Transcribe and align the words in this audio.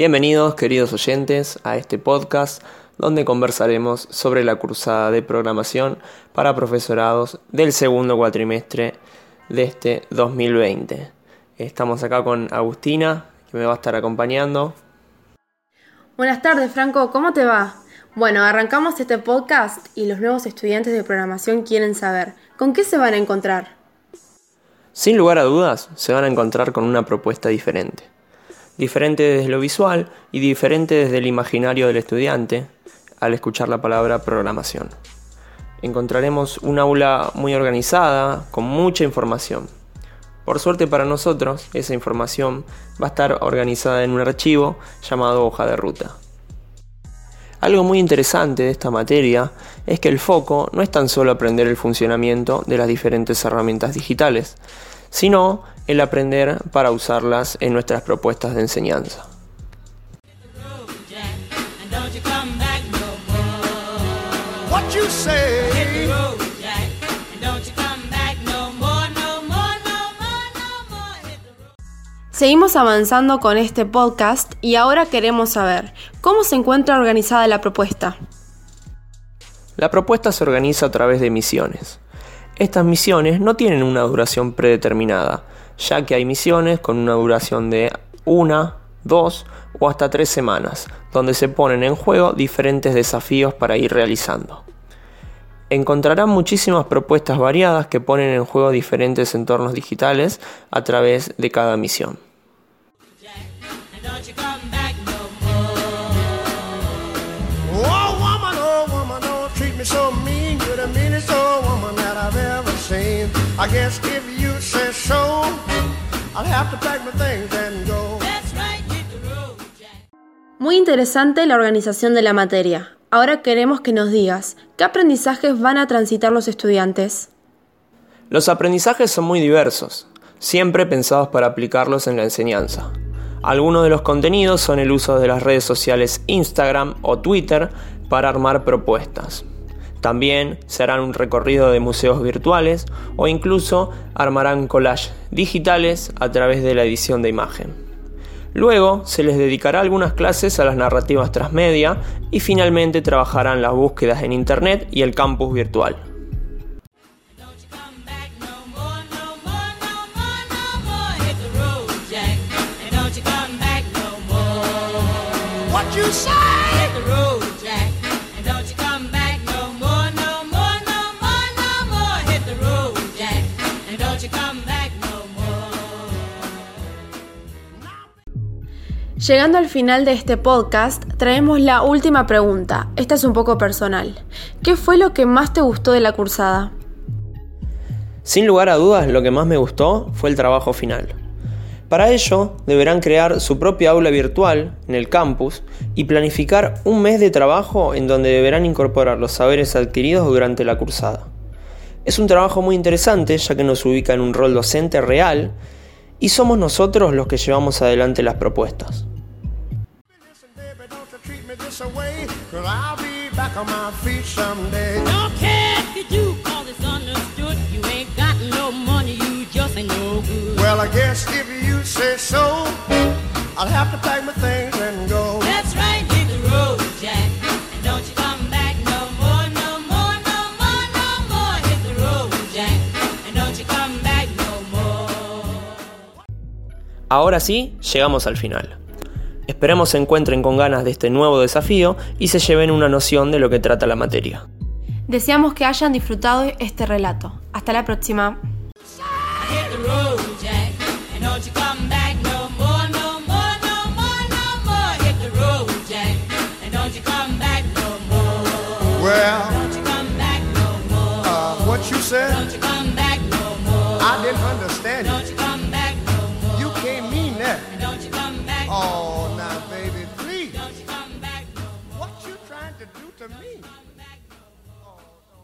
Bienvenidos 0.00 0.54
queridos 0.54 0.94
oyentes 0.94 1.58
a 1.62 1.76
este 1.76 1.98
podcast 1.98 2.62
donde 2.96 3.26
conversaremos 3.26 4.08
sobre 4.08 4.44
la 4.44 4.56
cursada 4.56 5.10
de 5.10 5.20
programación 5.20 5.98
para 6.32 6.56
profesorados 6.56 7.38
del 7.52 7.74
segundo 7.74 8.16
cuatrimestre 8.16 8.94
de 9.50 9.62
este 9.62 10.04
2020. 10.08 11.12
Estamos 11.58 12.02
acá 12.02 12.24
con 12.24 12.48
Agustina, 12.50 13.26
que 13.50 13.58
me 13.58 13.66
va 13.66 13.72
a 13.72 13.74
estar 13.74 13.94
acompañando. 13.94 14.72
Buenas 16.16 16.40
tardes, 16.40 16.72
Franco, 16.72 17.10
¿cómo 17.10 17.34
te 17.34 17.44
va? 17.44 17.74
Bueno, 18.14 18.42
arrancamos 18.42 18.98
este 19.00 19.18
podcast 19.18 19.88
y 19.94 20.06
los 20.06 20.18
nuevos 20.18 20.46
estudiantes 20.46 20.94
de 20.94 21.04
programación 21.04 21.60
quieren 21.60 21.94
saber, 21.94 22.32
¿con 22.56 22.72
qué 22.72 22.84
se 22.84 22.96
van 22.96 23.12
a 23.12 23.18
encontrar? 23.18 23.76
Sin 24.94 25.18
lugar 25.18 25.36
a 25.36 25.42
dudas, 25.42 25.90
se 25.94 26.14
van 26.14 26.24
a 26.24 26.28
encontrar 26.28 26.72
con 26.72 26.84
una 26.84 27.04
propuesta 27.04 27.50
diferente. 27.50 28.04
Diferente 28.80 29.22
desde 29.22 29.48
lo 29.48 29.60
visual 29.60 30.10
y 30.32 30.40
diferente 30.40 30.94
desde 30.96 31.18
el 31.18 31.26
imaginario 31.26 31.86
del 31.86 31.98
estudiante 31.98 32.66
al 33.20 33.34
escuchar 33.34 33.68
la 33.68 33.80
palabra 33.80 34.24
programación. 34.24 34.88
Encontraremos 35.82 36.58
un 36.58 36.80
aula 36.80 37.30
muy 37.34 37.54
organizada, 37.54 38.46
con 38.50 38.64
mucha 38.64 39.04
información 39.04 39.68
por 40.50 40.58
suerte 40.58 40.88
para 40.88 41.04
nosotros, 41.04 41.68
esa 41.74 41.94
información 41.94 42.64
va 43.00 43.06
a 43.06 43.10
estar 43.10 43.38
organizada 43.42 44.02
en 44.02 44.10
un 44.10 44.20
archivo 44.20 44.78
llamado 45.08 45.46
hoja 45.46 45.64
de 45.64 45.76
ruta. 45.76 46.16
Algo 47.60 47.84
muy 47.84 48.00
interesante 48.00 48.64
de 48.64 48.70
esta 48.70 48.90
materia 48.90 49.52
es 49.86 50.00
que 50.00 50.08
el 50.08 50.18
foco 50.18 50.68
no 50.72 50.82
es 50.82 50.90
tan 50.90 51.08
solo 51.08 51.30
aprender 51.30 51.68
el 51.68 51.76
funcionamiento 51.76 52.64
de 52.66 52.78
las 52.78 52.88
diferentes 52.88 53.44
herramientas 53.44 53.94
digitales, 53.94 54.56
sino 55.10 55.62
el 55.90 56.00
aprender 56.00 56.58
para 56.70 56.92
usarlas 56.92 57.58
en 57.60 57.72
nuestras 57.72 58.02
propuestas 58.02 58.54
de 58.54 58.60
enseñanza. 58.60 59.26
Seguimos 72.30 72.76
avanzando 72.76 73.40
con 73.40 73.58
este 73.58 73.84
podcast 73.84 74.52
y 74.60 74.76
ahora 74.76 75.06
queremos 75.06 75.50
saber 75.50 75.92
cómo 76.20 76.44
se 76.44 76.54
encuentra 76.54 76.96
organizada 76.96 77.48
la 77.48 77.60
propuesta. 77.60 78.16
La 79.76 79.90
propuesta 79.90 80.30
se 80.30 80.44
organiza 80.44 80.86
a 80.86 80.90
través 80.90 81.20
de 81.20 81.30
misiones. 81.30 81.98
Estas 82.54 82.84
misiones 82.84 83.40
no 83.40 83.56
tienen 83.56 83.82
una 83.82 84.02
duración 84.02 84.52
predeterminada, 84.52 85.42
ya 85.80 86.06
que 86.06 86.14
hay 86.14 86.24
misiones 86.24 86.78
con 86.78 86.98
una 86.98 87.14
duración 87.14 87.70
de 87.70 87.90
una, 88.24 88.76
dos 89.02 89.46
o 89.78 89.88
hasta 89.88 90.10
tres 90.10 90.28
semanas, 90.28 90.86
donde 91.12 91.34
se 91.34 91.48
ponen 91.48 91.82
en 91.82 91.96
juego 91.96 92.32
diferentes 92.32 92.94
desafíos 92.94 93.54
para 93.54 93.76
ir 93.76 93.92
realizando. 93.92 94.64
Encontrarán 95.70 96.28
muchísimas 96.28 96.86
propuestas 96.86 97.38
variadas 97.38 97.86
que 97.86 98.00
ponen 98.00 98.30
en 98.30 98.44
juego 98.44 98.70
diferentes 98.70 99.34
entornos 99.34 99.72
digitales 99.72 100.40
a 100.70 100.84
través 100.84 101.34
de 101.38 101.50
cada 101.50 101.76
misión. 101.76 102.18
Muy 120.58 120.76
interesante 120.76 121.44
la 121.44 121.56
organización 121.56 122.14
de 122.14 122.22
la 122.22 122.32
materia. 122.32 122.96
Ahora 123.10 123.42
queremos 123.42 123.82
que 123.82 123.92
nos 123.92 124.10
digas, 124.10 124.56
¿qué 124.78 124.84
aprendizajes 124.84 125.60
van 125.60 125.76
a 125.76 125.86
transitar 125.86 126.32
los 126.32 126.48
estudiantes? 126.48 127.28
Los 128.30 128.48
aprendizajes 128.48 129.10
son 129.10 129.24
muy 129.24 129.40
diversos, 129.40 130.08
siempre 130.38 130.86
pensados 130.86 131.28
para 131.28 131.48
aplicarlos 131.48 132.06
en 132.06 132.16
la 132.16 132.24
enseñanza. 132.24 132.90
Algunos 133.42 133.82
de 133.82 133.90
los 133.90 134.00
contenidos 134.00 134.62
son 134.62 134.78
el 134.78 134.90
uso 134.90 135.18
de 135.18 135.28
las 135.28 135.42
redes 135.42 135.64
sociales 135.64 136.22
Instagram 136.28 136.94
o 137.02 137.18
Twitter 137.18 137.68
para 138.08 138.30
armar 138.30 138.64
propuestas. 138.64 139.44
También 140.00 140.58
se 140.66 140.82
harán 140.82 141.00
un 141.00 141.14
recorrido 141.14 141.70
de 141.70 141.80
museos 141.80 142.22
virtuales 142.22 142.86
o 143.16 143.28
incluso 143.28 143.90
armarán 144.14 144.66
collages 144.66 145.12
digitales 145.30 146.12
a 146.18 146.30
través 146.30 146.62
de 146.62 146.74
la 146.74 146.84
edición 146.84 147.22
de 147.22 147.28
imagen. 147.28 147.74
Luego 148.52 149.02
se 149.06 149.22
les 149.22 149.38
dedicará 149.38 149.80
algunas 149.80 150.14
clases 150.14 150.58
a 150.58 150.64
las 150.64 150.74
narrativas 150.74 151.30
transmedia 151.30 151.98
y 152.30 152.40
finalmente 152.40 153.00
trabajarán 153.00 153.62
las 153.62 153.72
búsquedas 153.72 154.22
en 154.22 154.32
Internet 154.32 154.88
y 154.90 155.02
el 155.02 155.14
campus 155.14 155.54
virtual. 155.54 155.96
Llegando 179.26 179.58
al 179.58 179.68
final 179.68 180.06
de 180.06 180.12
este 180.12 180.38
podcast, 180.38 181.04
traemos 181.18 181.60
la 181.60 181.82
última 181.82 182.26
pregunta. 182.26 182.88
Esta 182.96 183.16
es 183.16 183.24
un 183.24 183.34
poco 183.34 183.58
personal. 183.58 184.24
¿Qué 184.62 184.76
fue 184.76 184.96
lo 184.96 185.12
que 185.12 185.26
más 185.26 185.52
te 185.52 185.60
gustó 185.60 185.92
de 185.92 186.00
la 186.00 186.12
cursada? 186.12 186.72
Sin 188.22 188.46
lugar 188.46 188.70
a 188.70 188.76
dudas, 188.76 189.08
lo 189.08 189.20
que 189.20 189.30
más 189.30 189.46
me 189.46 189.58
gustó 189.58 190.10
fue 190.14 190.30
el 190.30 190.36
trabajo 190.36 190.72
final. 190.72 191.08
Para 191.90 192.10
ello, 192.10 192.56
deberán 192.66 193.00
crear 193.00 193.42
su 193.42 193.58
propia 193.58 193.90
aula 193.90 194.08
virtual 194.08 194.78
en 194.88 194.94
el 194.94 195.10
campus 195.10 195.64
y 195.94 196.04
planificar 196.04 196.80
un 196.84 197.02
mes 197.02 197.20
de 197.20 197.30
trabajo 197.30 197.94
en 197.94 198.06
donde 198.06 198.30
deberán 198.30 198.64
incorporar 198.64 199.18
los 199.18 199.32
saberes 199.32 199.76
adquiridos 199.76 200.26
durante 200.28 200.64
la 200.64 200.78
cursada. 200.78 201.28
Es 202.06 202.18
un 202.18 202.26
trabajo 202.26 202.62
muy 202.62 202.74
interesante 202.74 203.36
ya 203.36 203.54
que 203.54 203.64
nos 203.64 203.84
ubica 203.84 204.14
en 204.14 204.22
un 204.22 204.32
rol 204.32 204.54
docente 204.54 205.02
real 205.02 205.52
y 206.18 206.30
somos 206.30 206.56
nosotros 206.56 207.12
los 207.12 207.26
que 207.26 207.36
llevamos 207.36 207.82
adelante 207.82 208.22
las 208.22 208.36
propuestas. 208.36 209.09
Cause 212.60 212.68
I'll 212.68 212.96
be 212.96 213.34
back 213.36 213.56
on 213.56 213.66
my 213.66 213.90
feet 214.02 214.24
someday. 214.24 215.02
Don't 215.04 215.34
care 215.36 215.78
if 215.78 215.96
you 215.96 216.04
do, 216.04 216.36
cause 216.42 216.68
it's 216.68 216.84
understood. 216.84 217.56
You 217.72 217.84
ain't 217.86 218.14
got 218.16 218.36
no 218.50 218.70
money, 218.70 219.14
you 219.14 219.46
just 219.46 219.76
ain't 219.76 219.88
no 219.88 220.22
good. 220.22 220.56
Well, 220.58 220.80
I 220.80 220.88
guess 220.88 221.26
if 221.28 221.48
you 221.66 221.82
say 221.82 222.16
so, 222.16 222.42
I'll 223.56 223.66
have 223.78 223.90
to 223.92 223.98
pack 223.98 224.24
my 224.24 224.32
things 224.32 224.76
and 224.80 225.08
go. 225.08 225.40
That's 225.40 225.74
right, 225.76 226.04
hit 226.12 226.28
the 226.28 226.38
road, 226.50 226.80
Jack. 227.00 227.30
And 227.74 227.84
don't 227.84 228.06
you 228.08 228.14
come 228.14 228.42
back 228.50 228.76
no 228.84 229.00
more, 229.22 229.46
no 229.62 229.70
more, 229.92 230.16
no 230.30 230.40
more, 230.60 230.84
no 231.00 231.08
more. 231.32 231.56
Hit 231.68 231.80
the 231.88 231.94
road, 232.04 232.30
Jack. 232.52 232.78
And 233.26 233.34
don't 233.36 233.58
you 233.58 233.64
come 233.64 233.98
back 234.02 234.28
no 234.36 234.52
more. 234.72 235.08
Ahora 237.08 237.40
sí, 237.40 237.76
llegamos 237.80 238.26
al 238.26 238.36
final. 238.36 238.79
Esperemos 239.50 239.88
se 239.88 239.98
encuentren 239.98 240.42
con 240.42 240.56
ganas 240.56 240.84
de 240.84 240.92
este 240.92 241.10
nuevo 241.10 241.40
desafío 241.40 241.96
y 242.20 242.28
se 242.28 242.38
lleven 242.38 242.70
una 242.70 242.88
noción 242.88 243.32
de 243.32 243.40
lo 243.40 243.50
que 243.50 243.58
trata 243.58 243.84
la 243.84 243.96
materia. 243.96 244.46
Deseamos 245.08 245.54
que 245.54 245.64
hayan 245.64 245.92
disfrutado 245.92 246.44
este 246.60 246.86
relato. 246.86 247.32
Hasta 247.52 247.72
la 247.72 247.84
próxima. 247.84 248.38
what 261.66 261.90
you 261.90 261.98
said? 261.98 262.30
I 262.30 262.44
didn't 262.44 262.54
understand 262.54 262.69